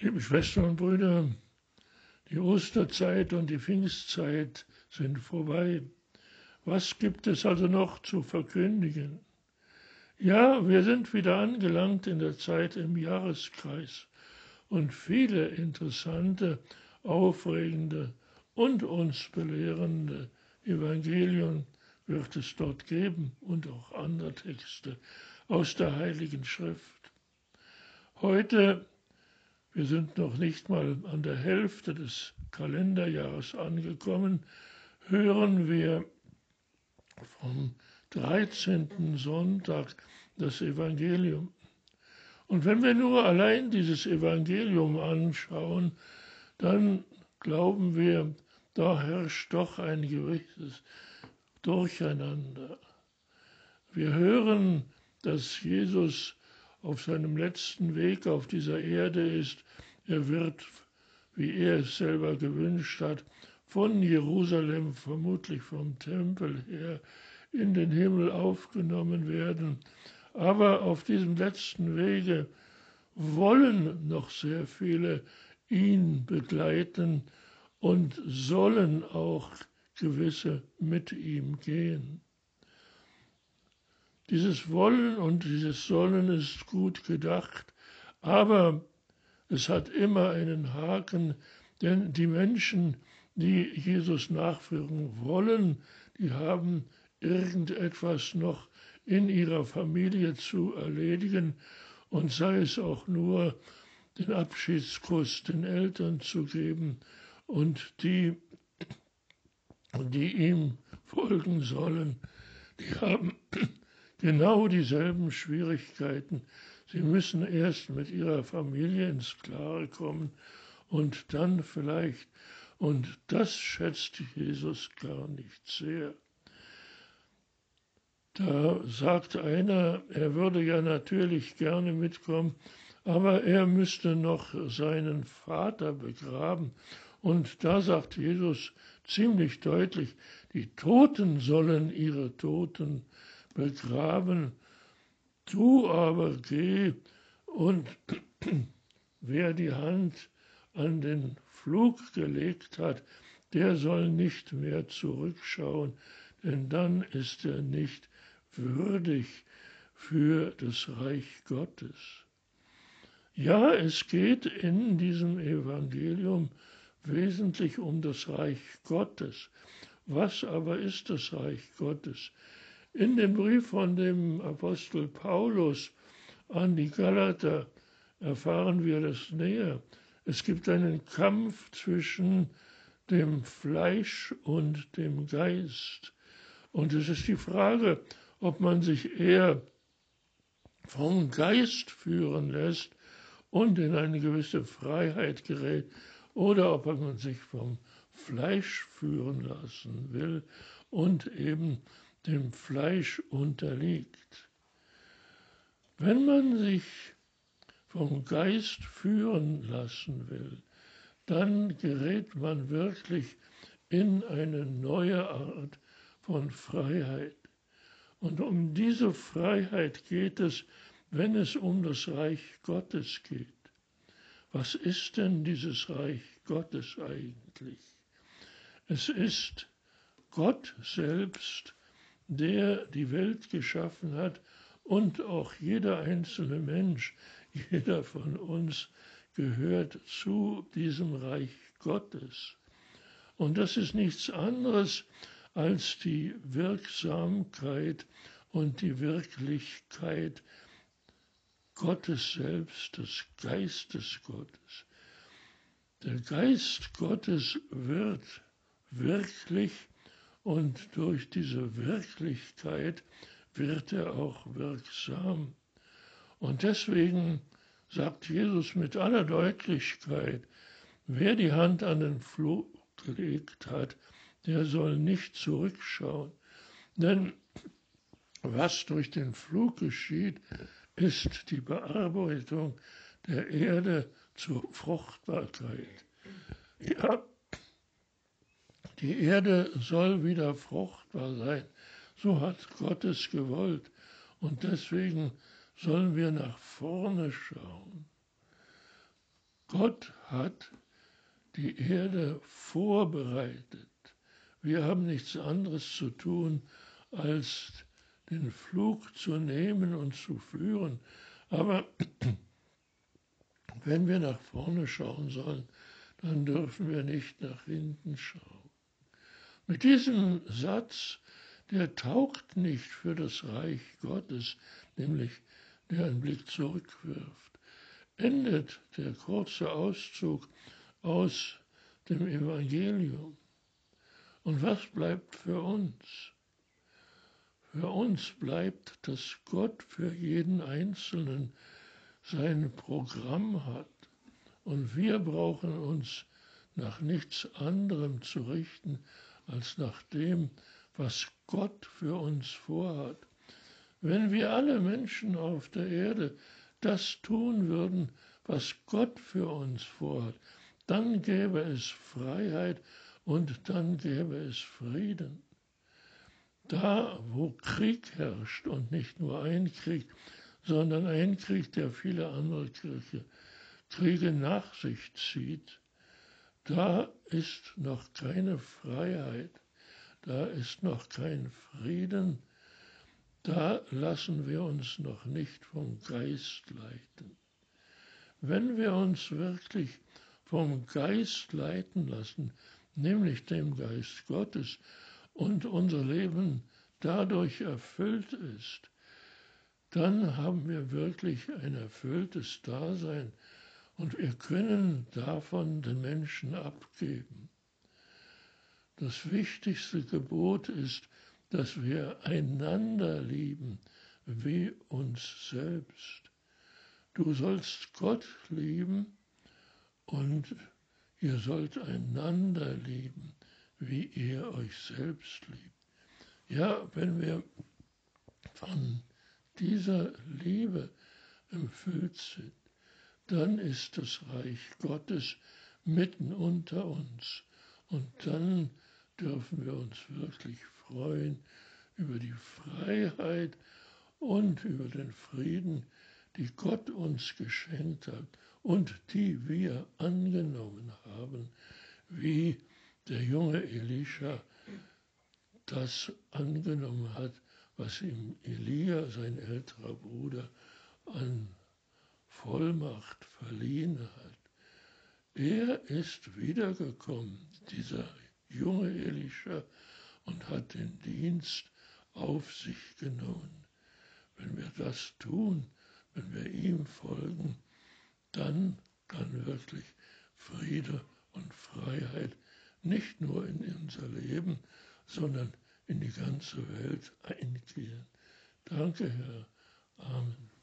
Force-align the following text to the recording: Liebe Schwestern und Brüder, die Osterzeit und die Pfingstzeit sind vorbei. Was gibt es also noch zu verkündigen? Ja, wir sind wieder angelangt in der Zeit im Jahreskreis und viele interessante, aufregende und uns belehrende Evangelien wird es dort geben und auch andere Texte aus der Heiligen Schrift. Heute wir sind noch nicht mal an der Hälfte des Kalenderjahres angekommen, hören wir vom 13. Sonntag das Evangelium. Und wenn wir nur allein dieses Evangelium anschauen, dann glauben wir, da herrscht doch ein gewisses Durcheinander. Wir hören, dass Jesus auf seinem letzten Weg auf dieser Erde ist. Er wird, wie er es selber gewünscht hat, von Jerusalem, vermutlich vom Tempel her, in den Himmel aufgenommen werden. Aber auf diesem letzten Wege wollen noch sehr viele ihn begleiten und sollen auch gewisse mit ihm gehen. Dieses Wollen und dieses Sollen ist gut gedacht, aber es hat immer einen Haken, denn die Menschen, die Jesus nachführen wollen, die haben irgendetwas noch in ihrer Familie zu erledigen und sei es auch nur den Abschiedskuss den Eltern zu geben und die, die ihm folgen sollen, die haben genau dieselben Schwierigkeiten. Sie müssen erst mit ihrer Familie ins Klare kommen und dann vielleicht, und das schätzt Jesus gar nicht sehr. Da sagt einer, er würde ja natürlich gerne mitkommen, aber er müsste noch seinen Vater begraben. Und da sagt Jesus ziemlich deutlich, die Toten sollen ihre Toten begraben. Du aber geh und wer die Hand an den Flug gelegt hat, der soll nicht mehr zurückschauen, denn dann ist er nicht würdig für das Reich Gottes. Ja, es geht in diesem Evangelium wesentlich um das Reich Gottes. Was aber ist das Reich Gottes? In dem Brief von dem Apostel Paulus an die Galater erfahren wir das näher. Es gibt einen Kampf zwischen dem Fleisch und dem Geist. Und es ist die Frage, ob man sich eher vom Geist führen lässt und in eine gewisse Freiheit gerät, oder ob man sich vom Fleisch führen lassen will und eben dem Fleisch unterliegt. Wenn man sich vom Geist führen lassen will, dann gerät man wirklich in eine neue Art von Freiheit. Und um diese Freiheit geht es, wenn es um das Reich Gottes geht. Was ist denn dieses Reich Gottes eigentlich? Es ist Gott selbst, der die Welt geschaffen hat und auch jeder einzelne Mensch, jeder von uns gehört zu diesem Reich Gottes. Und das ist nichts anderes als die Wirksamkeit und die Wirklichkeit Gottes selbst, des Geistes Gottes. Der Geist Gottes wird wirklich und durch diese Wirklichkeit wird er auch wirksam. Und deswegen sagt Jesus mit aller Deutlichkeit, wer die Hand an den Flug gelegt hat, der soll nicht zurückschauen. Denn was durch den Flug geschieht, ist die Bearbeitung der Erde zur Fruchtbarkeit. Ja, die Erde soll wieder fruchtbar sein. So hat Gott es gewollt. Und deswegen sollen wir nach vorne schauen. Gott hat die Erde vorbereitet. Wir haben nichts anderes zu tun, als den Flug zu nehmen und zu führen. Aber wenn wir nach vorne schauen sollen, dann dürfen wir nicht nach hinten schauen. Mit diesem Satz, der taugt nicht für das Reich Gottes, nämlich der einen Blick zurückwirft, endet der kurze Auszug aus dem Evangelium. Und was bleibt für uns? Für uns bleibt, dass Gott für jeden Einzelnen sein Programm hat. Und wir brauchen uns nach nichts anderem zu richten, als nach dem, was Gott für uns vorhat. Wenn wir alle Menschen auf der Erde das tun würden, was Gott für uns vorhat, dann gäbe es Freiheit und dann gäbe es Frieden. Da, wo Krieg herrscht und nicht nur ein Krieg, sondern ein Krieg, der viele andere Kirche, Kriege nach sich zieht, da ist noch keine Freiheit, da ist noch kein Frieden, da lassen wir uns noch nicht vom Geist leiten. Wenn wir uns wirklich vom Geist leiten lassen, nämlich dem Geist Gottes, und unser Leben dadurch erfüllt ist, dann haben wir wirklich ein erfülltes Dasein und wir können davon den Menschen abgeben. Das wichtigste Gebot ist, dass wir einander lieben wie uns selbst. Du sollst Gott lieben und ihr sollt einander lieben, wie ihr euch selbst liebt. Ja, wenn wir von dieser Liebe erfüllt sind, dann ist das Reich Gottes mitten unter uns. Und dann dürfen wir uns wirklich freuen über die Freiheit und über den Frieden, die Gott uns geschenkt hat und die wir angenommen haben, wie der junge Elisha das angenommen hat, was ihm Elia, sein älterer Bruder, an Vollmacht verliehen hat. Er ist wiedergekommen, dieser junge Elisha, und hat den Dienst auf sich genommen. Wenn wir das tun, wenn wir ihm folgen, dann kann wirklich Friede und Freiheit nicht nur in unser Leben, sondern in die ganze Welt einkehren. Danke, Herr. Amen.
Liebe 0.00 0.20
Schwestern 0.20 0.64
und 0.64 0.76
Brüder, 0.76 1.28
die 2.28 2.38
Osterzeit 2.38 3.32
und 3.32 3.48
die 3.48 3.60
Pfingstzeit 3.60 4.66
sind 4.90 5.20
vorbei. 5.20 5.82
Was 6.64 6.98
gibt 6.98 7.28
es 7.28 7.46
also 7.46 7.68
noch 7.68 8.02
zu 8.02 8.22
verkündigen? 8.22 9.20
Ja, 10.18 10.66
wir 10.68 10.82
sind 10.82 11.14
wieder 11.14 11.36
angelangt 11.36 12.08
in 12.08 12.18
der 12.18 12.36
Zeit 12.36 12.76
im 12.76 12.96
Jahreskreis 12.96 14.08
und 14.68 14.92
viele 14.92 15.46
interessante, 15.46 16.58
aufregende 17.04 18.12
und 18.54 18.82
uns 18.82 19.28
belehrende 19.28 20.28
Evangelien 20.64 21.66
wird 22.08 22.34
es 22.34 22.56
dort 22.56 22.86
geben 22.88 23.30
und 23.40 23.68
auch 23.68 23.92
andere 23.92 24.34
Texte 24.34 24.98
aus 25.46 25.76
der 25.76 25.94
Heiligen 25.94 26.44
Schrift. 26.44 27.12
Heute 28.16 28.86
wir 29.74 29.84
sind 29.84 30.16
noch 30.16 30.38
nicht 30.38 30.68
mal 30.68 30.96
an 31.10 31.22
der 31.22 31.36
Hälfte 31.36 31.94
des 31.94 32.32
Kalenderjahres 32.52 33.56
angekommen, 33.56 34.44
hören 35.08 35.68
wir 35.68 36.04
vom 37.40 37.74
13. 38.10 39.18
Sonntag 39.18 39.96
das 40.36 40.60
Evangelium. 40.60 41.52
Und 42.46 42.64
wenn 42.64 42.82
wir 42.84 42.94
nur 42.94 43.24
allein 43.24 43.72
dieses 43.72 44.06
Evangelium 44.06 44.98
anschauen, 44.98 45.92
dann 46.58 47.04
glauben 47.40 47.96
wir, 47.96 48.32
da 48.74 49.02
herrscht 49.02 49.52
doch 49.52 49.80
ein 49.80 50.02
gewisses 50.02 50.82
Durcheinander. 51.62 52.78
Wir 53.92 54.12
hören, 54.14 54.84
dass 55.22 55.62
Jesus 55.62 56.36
auf 56.84 57.02
seinem 57.02 57.36
letzten 57.36 57.94
Weg 57.96 58.26
auf 58.26 58.46
dieser 58.46 58.80
Erde 58.80 59.26
ist. 59.26 59.64
Er 60.06 60.28
wird, 60.28 60.64
wie 61.34 61.56
er 61.56 61.78
es 61.78 61.96
selber 61.96 62.36
gewünscht 62.36 63.00
hat, 63.00 63.24
von 63.66 64.02
Jerusalem, 64.02 64.94
vermutlich 64.94 65.62
vom 65.62 65.98
Tempel 65.98 66.62
her, 66.68 67.00
in 67.52 67.72
den 67.72 67.90
Himmel 67.90 68.30
aufgenommen 68.30 69.28
werden. 69.28 69.78
Aber 70.34 70.82
auf 70.82 71.04
diesem 71.04 71.36
letzten 71.36 71.96
Wege 71.96 72.48
wollen 73.14 74.06
noch 74.06 74.30
sehr 74.30 74.66
viele 74.66 75.24
ihn 75.70 76.26
begleiten 76.26 77.22
und 77.78 78.20
sollen 78.26 79.04
auch 79.04 79.50
gewisse 79.98 80.62
mit 80.78 81.12
ihm 81.12 81.58
gehen. 81.60 82.20
Dieses 84.30 84.70
Wollen 84.70 85.16
und 85.16 85.44
dieses 85.44 85.86
Sollen 85.86 86.28
ist 86.28 86.64
gut 86.66 87.04
gedacht, 87.04 87.74
aber 88.22 88.82
es 89.50 89.68
hat 89.68 89.90
immer 89.90 90.30
einen 90.30 90.72
Haken, 90.72 91.34
denn 91.82 92.12
die 92.14 92.26
Menschen, 92.26 92.96
die 93.34 93.64
Jesus 93.78 94.30
nachführen 94.30 95.10
wollen, 95.20 95.82
die 96.18 96.30
haben 96.30 96.86
irgendetwas 97.20 98.34
noch 98.34 98.68
in 99.04 99.28
ihrer 99.28 99.66
Familie 99.66 100.34
zu 100.34 100.74
erledigen 100.74 101.54
und 102.08 102.32
sei 102.32 102.58
es 102.58 102.78
auch 102.78 103.06
nur 103.06 103.58
den 104.18 104.32
Abschiedskuss 104.32 105.42
den 105.42 105.64
Eltern 105.64 106.20
zu 106.20 106.44
geben 106.44 106.98
und 107.46 107.92
die, 108.02 108.36
die 110.12 110.32
ihm 110.32 110.78
folgen 111.04 111.60
sollen, 111.60 112.16
die 112.80 112.94
haben 113.00 113.36
genau 114.18 114.68
dieselben 114.68 115.30
Schwierigkeiten. 115.30 116.42
Sie 116.86 117.00
müssen 117.00 117.46
erst 117.46 117.90
mit 117.90 118.10
ihrer 118.10 118.44
Familie 118.44 119.08
ins 119.08 119.36
Klare 119.38 119.88
kommen 119.88 120.30
und 120.88 121.32
dann 121.32 121.62
vielleicht, 121.62 122.28
und 122.78 123.18
das 123.28 123.56
schätzt 123.56 124.22
Jesus 124.34 124.90
gar 125.00 125.28
nicht 125.28 125.66
sehr. 125.66 126.14
Da 128.34 128.80
sagt 128.84 129.36
einer, 129.36 130.02
er 130.08 130.34
würde 130.34 130.62
ja 130.62 130.82
natürlich 130.82 131.56
gerne 131.56 131.92
mitkommen, 131.92 132.56
aber 133.04 133.44
er 133.44 133.66
müsste 133.66 134.16
noch 134.16 134.54
seinen 134.68 135.24
Vater 135.24 135.92
begraben. 135.92 136.72
Und 137.22 137.62
da 137.62 137.80
sagt 137.80 138.16
Jesus 138.16 138.72
ziemlich 139.04 139.60
deutlich, 139.60 140.14
die 140.52 140.66
Toten 140.74 141.38
sollen 141.38 141.94
ihre 141.94 142.36
Toten 142.36 143.04
begraben. 143.54 144.52
Du 145.46 145.88
aber 145.88 146.36
geh 146.36 146.92
und 147.46 147.88
wer 149.20 149.54
die 149.54 149.72
Hand 149.72 150.30
an 150.74 151.00
den 151.00 151.36
Flug 151.46 152.12
gelegt 152.12 152.78
hat, 152.78 153.02
der 153.52 153.76
soll 153.76 154.10
nicht 154.10 154.52
mehr 154.52 154.88
zurückschauen, 154.88 155.94
denn 156.42 156.68
dann 156.68 157.02
ist 157.02 157.44
er 157.44 157.62
nicht 157.62 158.08
würdig 158.52 159.44
für 159.94 160.50
das 160.58 160.88
Reich 160.88 161.44
Gottes. 161.44 162.24
Ja, 163.34 163.72
es 163.72 164.06
geht 164.06 164.46
in 164.46 164.98
diesem 164.98 165.38
Evangelium 165.38 166.50
wesentlich 167.04 167.78
um 167.78 168.02
das 168.02 168.28
Reich 168.28 168.60
Gottes. 168.84 169.50
Was 170.06 170.44
aber 170.44 170.78
ist 170.78 171.10
das 171.10 171.32
Reich 171.32 171.62
Gottes? 171.76 172.30
In 172.96 173.16
dem 173.16 173.34
Brief 173.34 173.66
von 173.70 173.96
dem 173.96 174.40
Apostel 174.40 175.08
Paulus 175.08 175.90
an 176.48 176.76
die 176.76 176.90
Galater 176.90 177.66
erfahren 178.20 178.84
wir 178.84 179.00
das 179.00 179.32
näher. 179.32 179.82
Es 180.24 180.44
gibt 180.44 180.68
einen 180.68 181.04
Kampf 181.04 181.72
zwischen 181.72 182.50
dem 183.10 183.42
Fleisch 183.42 184.32
und 184.44 184.96
dem 184.96 185.26
Geist. 185.26 186.12
Und 186.70 186.92
es 186.92 187.08
ist 187.08 187.26
die 187.26 187.34
Frage, 187.34 188.00
ob 188.38 188.60
man 188.60 188.80
sich 188.82 189.18
eher 189.18 189.60
vom 190.86 191.32
Geist 191.32 191.90
führen 191.90 192.50
lässt 192.50 192.90
und 193.50 193.80
in 193.80 193.96
eine 193.96 194.20
gewisse 194.20 194.64
Freiheit 194.64 195.42
gerät, 195.42 195.90
oder 196.34 196.72
ob 196.72 196.86
man 196.86 197.16
sich 197.16 197.40
vom 197.40 197.78
Fleisch 198.12 198.84
führen 198.84 199.40
lassen 199.40 200.12
will 200.12 200.44
und 200.90 201.26
eben 201.36 201.82
dem 202.26 202.52
Fleisch 202.52 203.20
unterliegt. 203.30 204.48
Wenn 205.98 206.24
man 206.24 206.58
sich 206.58 206.84
vom 207.88 208.24
Geist 208.24 208.82
führen 208.84 209.62
lassen 209.68 210.28
will, 210.28 210.62
dann 211.26 211.76
gerät 211.78 212.34
man 212.34 212.68
wirklich 212.68 213.36
in 213.88 214.24
eine 214.24 214.66
neue 214.66 215.28
Art 215.28 215.78
von 216.20 216.50
Freiheit. 216.50 217.36
Und 218.20 218.40
um 218.40 218.74
diese 218.74 219.12
Freiheit 219.12 220.04
geht 220.06 220.40
es, 220.40 220.64
wenn 221.10 221.36
es 221.36 221.54
um 221.56 221.82
das 221.82 222.08
Reich 222.08 222.40
Gottes 222.62 223.22
geht. 223.22 223.48
Was 224.52 224.74
ist 224.74 225.16
denn 225.16 225.44
dieses 225.44 225.88
Reich 225.90 226.22
Gottes 226.44 226.98
eigentlich? 226.98 227.80
Es 228.88 229.08
ist 229.08 229.68
Gott 230.30 230.74
selbst, 230.82 231.73
der 232.28 232.86
die 232.86 233.10
Welt 233.10 233.50
geschaffen 233.50 234.14
hat 234.14 234.40
und 234.82 235.20
auch 235.20 235.54
jeder 235.54 236.00
einzelne 236.00 236.58
Mensch, 236.58 237.14
jeder 237.70 238.04
von 238.04 238.36
uns 238.36 238.88
gehört 239.34 239.98
zu 240.06 240.66
diesem 240.74 241.14
Reich 241.14 241.50
Gottes. 241.78 242.56
Und 243.36 243.58
das 243.58 243.76
ist 243.76 243.94
nichts 243.94 244.30
anderes 244.30 245.04
als 245.54 245.98
die 245.98 246.34
Wirksamkeit 246.42 248.06
und 248.52 248.80
die 248.80 248.98
Wirklichkeit 249.00 250.42
Gottes 251.74 252.34
selbst, 252.34 252.96
des 252.98 253.24
Geistes 253.42 254.20
Gottes. 254.24 254.84
Der 256.04 256.20
Geist 256.20 256.96
Gottes 256.96 257.58
wird 257.70 258.24
wirklich 258.90 259.72
und 260.44 260.94
durch 260.94 261.30
diese 261.30 261.74
Wirklichkeit 261.76 263.02
wird 263.54 263.92
er 263.92 264.14
auch 264.14 264.46
wirksam. 264.54 265.56
Und 266.38 266.62
deswegen 266.62 267.40
sagt 267.88 268.28
Jesus 268.28 268.74
mit 268.74 268.96
aller 268.96 269.24
Deutlichkeit, 269.24 270.46
wer 271.06 271.34
die 271.34 271.52
Hand 271.52 271.82
an 271.82 272.00
den 272.00 272.20
Flug 272.20 272.66
gelegt 273.04 273.66
hat, 273.66 273.96
der 274.46 274.64
soll 274.66 274.98
nicht 274.98 275.34
zurückschauen. 275.34 276.32
Denn 276.96 277.32
was 278.42 278.84
durch 278.84 279.10
den 279.10 279.32
Flug 279.32 279.78
geschieht, 279.78 280.40
ist 280.96 281.50
die 281.50 281.62
Bearbeitung 281.62 282.78
der 283.26 283.48
Erde 283.48 284.10
zur 284.34 284.62
Fruchtbarkeit. 284.72 286.04
Ja, 286.80 287.24
die 289.00 289.18
Erde 289.18 289.70
soll 289.78 290.24
wieder 290.24 290.54
fruchtbar 290.54 291.34
sein. 291.34 291.64
So 292.16 292.40
hat 292.40 292.56
Gott 292.78 293.04
es 293.04 293.30
gewollt. 293.30 293.90
Und 294.40 294.62
deswegen 294.62 295.32
sollen 295.76 296.14
wir 296.16 296.30
nach 296.30 296.58
vorne 296.58 297.32
schauen. 297.32 298.06
Gott 299.68 300.12
hat 300.26 300.70
die 301.56 301.76
Erde 301.78 302.40
vorbereitet. 302.42 303.88
Wir 304.62 304.84
haben 304.84 305.06
nichts 305.06 305.36
anderes 305.36 305.90
zu 305.92 306.10
tun, 306.10 306.62
als 307.10 307.84
den 308.30 308.50
Flug 308.50 309.14
zu 309.16 309.36
nehmen 309.36 309.94
und 309.94 310.14
zu 310.14 310.38
führen. 310.38 311.00
Aber 311.50 311.86
wenn 313.84 314.06
wir 314.06 314.18
nach 314.18 314.40
vorne 314.40 314.86
schauen 314.86 315.30
sollen, 315.30 315.68
dann 316.18 316.46
dürfen 316.46 316.88
wir 316.88 317.02
nicht 317.02 317.40
nach 317.40 317.64
hinten 317.64 318.16
schauen. 318.16 318.63
Mit 319.66 319.82
diesem 319.82 320.42
Satz, 320.46 321.18
der 321.70 321.94
taugt 321.94 322.56
nicht 322.56 322.84
für 322.84 323.14
das 323.14 323.44
Reich 323.44 323.80
Gottes, 324.02 324.56
nämlich 324.96 325.30
der 325.90 326.06
einen 326.06 326.20
Blick 326.20 326.46
zurückwirft, 326.50 327.58
endet 328.18 328.80
der 328.98 329.12
kurze 329.14 329.72
Auszug 329.72 330.46
aus 331.00 331.56
dem 332.10 332.26
Evangelium. 332.26 333.38
Und 334.42 334.60
was 334.60 334.84
bleibt 334.88 335.34
für 335.34 335.62
uns? 335.62 336.32
Für 337.72 337.88
uns 337.88 338.32
bleibt, 338.38 338.98
dass 339.08 339.38
Gott 339.46 339.82
für 339.82 340.12
jeden 340.12 340.60
Einzelnen 340.60 341.54
sein 342.22 342.70
Programm 342.76 343.64
hat. 343.64 343.88
Und 344.64 344.94
wir 344.94 345.18
brauchen 345.18 345.78
uns 345.78 346.26
nach 346.74 347.00
nichts 347.00 347.48
anderem 347.54 348.20
zu 348.22 348.42
richten, 348.42 348.98
als 349.46 349.78
nach 349.78 350.02
dem, 350.04 350.50
was 350.96 351.26
Gott 351.46 351.86
für 351.86 352.20
uns 352.20 352.50
vorhat. 352.50 353.18
Wenn 354.00 354.32
wir 354.32 354.52
alle 354.52 354.80
Menschen 354.80 355.36
auf 355.36 355.68
der 355.70 355.88
Erde 355.88 356.36
das 356.80 357.18
tun 357.22 357.68
würden, 357.68 358.10
was 358.44 358.74
Gott 358.86 359.18
für 359.18 359.48
uns 359.48 359.82
vorhat, 359.82 360.34
dann 360.86 361.22
gäbe 361.22 361.60
es 361.60 361.86
Freiheit 361.86 362.82
und 363.24 363.68
dann 363.68 363.96
gäbe 363.96 364.36
es 364.36 364.58
Frieden. 364.58 365.42
Da, 366.68 367.18
wo 367.28 367.50
Krieg 367.50 368.10
herrscht 368.16 368.66
und 368.66 368.90
nicht 368.90 369.20
nur 369.20 369.42
ein 369.42 369.72
Krieg, 369.72 370.08
sondern 370.62 371.06
ein 371.06 371.36
Krieg, 371.36 371.72
der 371.72 371.90
viele 371.90 372.28
andere 372.28 372.68
Kirche, 372.70 373.24
Kriege 373.90 374.32
nach 374.32 374.74
sich 374.74 375.12
zieht, 375.14 375.80
da 376.64 377.08
ist 377.26 377.74
noch 377.76 378.12
keine 378.14 378.58
Freiheit, 378.58 379.60
da 380.22 380.46
ist 380.46 380.82
noch 380.82 381.08
kein 381.08 381.50
Frieden, 381.50 382.42
da 383.42 383.82
lassen 383.90 384.48
wir 384.48 384.62
uns 384.62 384.98
noch 384.98 385.24
nicht 385.26 385.64
vom 385.66 386.00
Geist 386.00 386.62
leiten. 386.70 387.36
Wenn 388.40 388.76
wir 388.78 388.94
uns 388.94 389.30
wirklich 389.30 389.98
vom 390.44 390.86
Geist 390.86 391.52
leiten 391.52 392.08
lassen, 392.08 392.52
nämlich 392.94 393.44
dem 393.44 393.76
Geist 393.76 394.26
Gottes, 394.26 394.78
und 395.34 395.66
unser 395.66 396.02
Leben 396.04 396.62
dadurch 397.00 397.60
erfüllt 397.60 398.32
ist, 398.32 398.90
dann 399.90 400.36
haben 400.36 400.68
wir 400.68 400.90
wirklich 400.90 401.52
ein 401.52 401.74
erfülltes 401.74 402.62
Dasein 402.62 403.32
und 403.96 404.18
wir 404.18 404.32
können 404.34 405.06
davon 405.12 405.82
den 405.82 406.00
Menschen 406.00 406.54
abgeben. 406.54 407.48
Das 408.96 409.30
wichtigste 409.30 410.02
Gebot 410.02 410.68
ist, 410.68 411.08
dass 411.50 411.82
wir 411.82 412.24
einander 412.24 413.20
lieben 413.20 413.78
wie 414.26 414.70
uns 414.88 415.48
selbst. 415.50 416.30
Du 417.14 417.34
sollst 417.34 417.92
Gott 417.94 418.26
lieben 418.48 419.16
und 420.06 420.56
ihr 421.20 421.38
sollt 421.38 421.78
einander 421.78 422.74
lieben, 422.74 423.34
wie 423.78 424.06
ihr 424.06 424.52
euch 424.54 424.76
selbst 424.76 425.46
liebt. 425.48 425.74
Ja, 426.48 426.88
wenn 426.94 427.20
wir 427.20 427.42
von 428.54 429.02
dieser 429.58 430.12
Liebe 430.42 430.90
erfüllt 431.50 432.16
sind, 432.16 432.52
dann 433.26 433.58
ist 433.58 433.96
das 433.98 434.20
Reich 434.28 434.60
Gottes 434.80 435.36
mitten 435.84 436.32
unter 436.32 436.84
uns. 436.84 437.42
Und 437.88 438.06
dann 438.24 438.70
dürfen 439.20 439.64
wir 439.64 439.74
uns 439.74 439.96
wirklich 440.08 440.58
freuen 440.86 441.38
über 441.96 442.18
die 442.18 442.32
Freiheit 442.32 443.56
und 444.18 444.64
über 444.64 444.88
den 444.88 445.12
Frieden, 445.12 445.86
die 446.36 446.48
Gott 446.56 446.90
uns 446.90 447.34
geschenkt 447.36 448.08
hat 448.08 448.26
und 448.62 448.94
die 449.12 449.48
wir 449.48 449.86
angenommen 449.98 450.92
haben, 451.04 451.48
wie 452.08 452.60
der 453.08 453.22
junge 453.22 453.62
Elisha 453.62 454.42
das 455.66 456.12
angenommen 456.30 457.14
hat, 457.14 457.32
was 457.76 458.02
ihm 458.02 458.36
Elia, 458.42 459.06
sein 459.08 459.38
älterer 459.38 459.94
Bruder, 459.94 460.48
an 461.06 461.53
Vollmacht 462.44 463.24
verliehen 463.24 463.98
hat. 463.98 464.38
Er 465.32 465.82
ist 465.88 466.36
wiedergekommen, 466.36 467.38
dieser 467.70 468.06
junge 468.50 468.90
Elisha, 468.90 469.62
und 470.26 470.46
hat 470.50 470.74
den 470.74 470.98
Dienst 470.98 471.64
auf 472.12 472.54
sich 472.54 472.98
genommen. 472.98 473.64
Wenn 474.36 474.58
wir 474.58 474.70
das 474.76 475.14
tun, 475.18 475.70
wenn 476.12 476.34
wir 476.34 476.52
ihm 476.52 476.84
folgen, 476.84 477.56
dann 478.32 478.78
kann 479.08 479.46
wirklich 479.46 479.86
Friede 480.36 481.02
und 481.32 481.54
Freiheit 481.54 482.36
nicht 482.82 483.22
nur 483.22 483.48
in 483.48 483.64
unser 483.80 484.06
Leben, 484.08 484.58
sondern 485.06 485.50
in 485.86 485.98
die 485.98 486.12
ganze 486.12 486.58
Welt 486.78 487.10
einkehren. 487.22 488.06
Danke, 488.66 489.10
Herr. 489.10 489.46
Amen. 489.96 490.53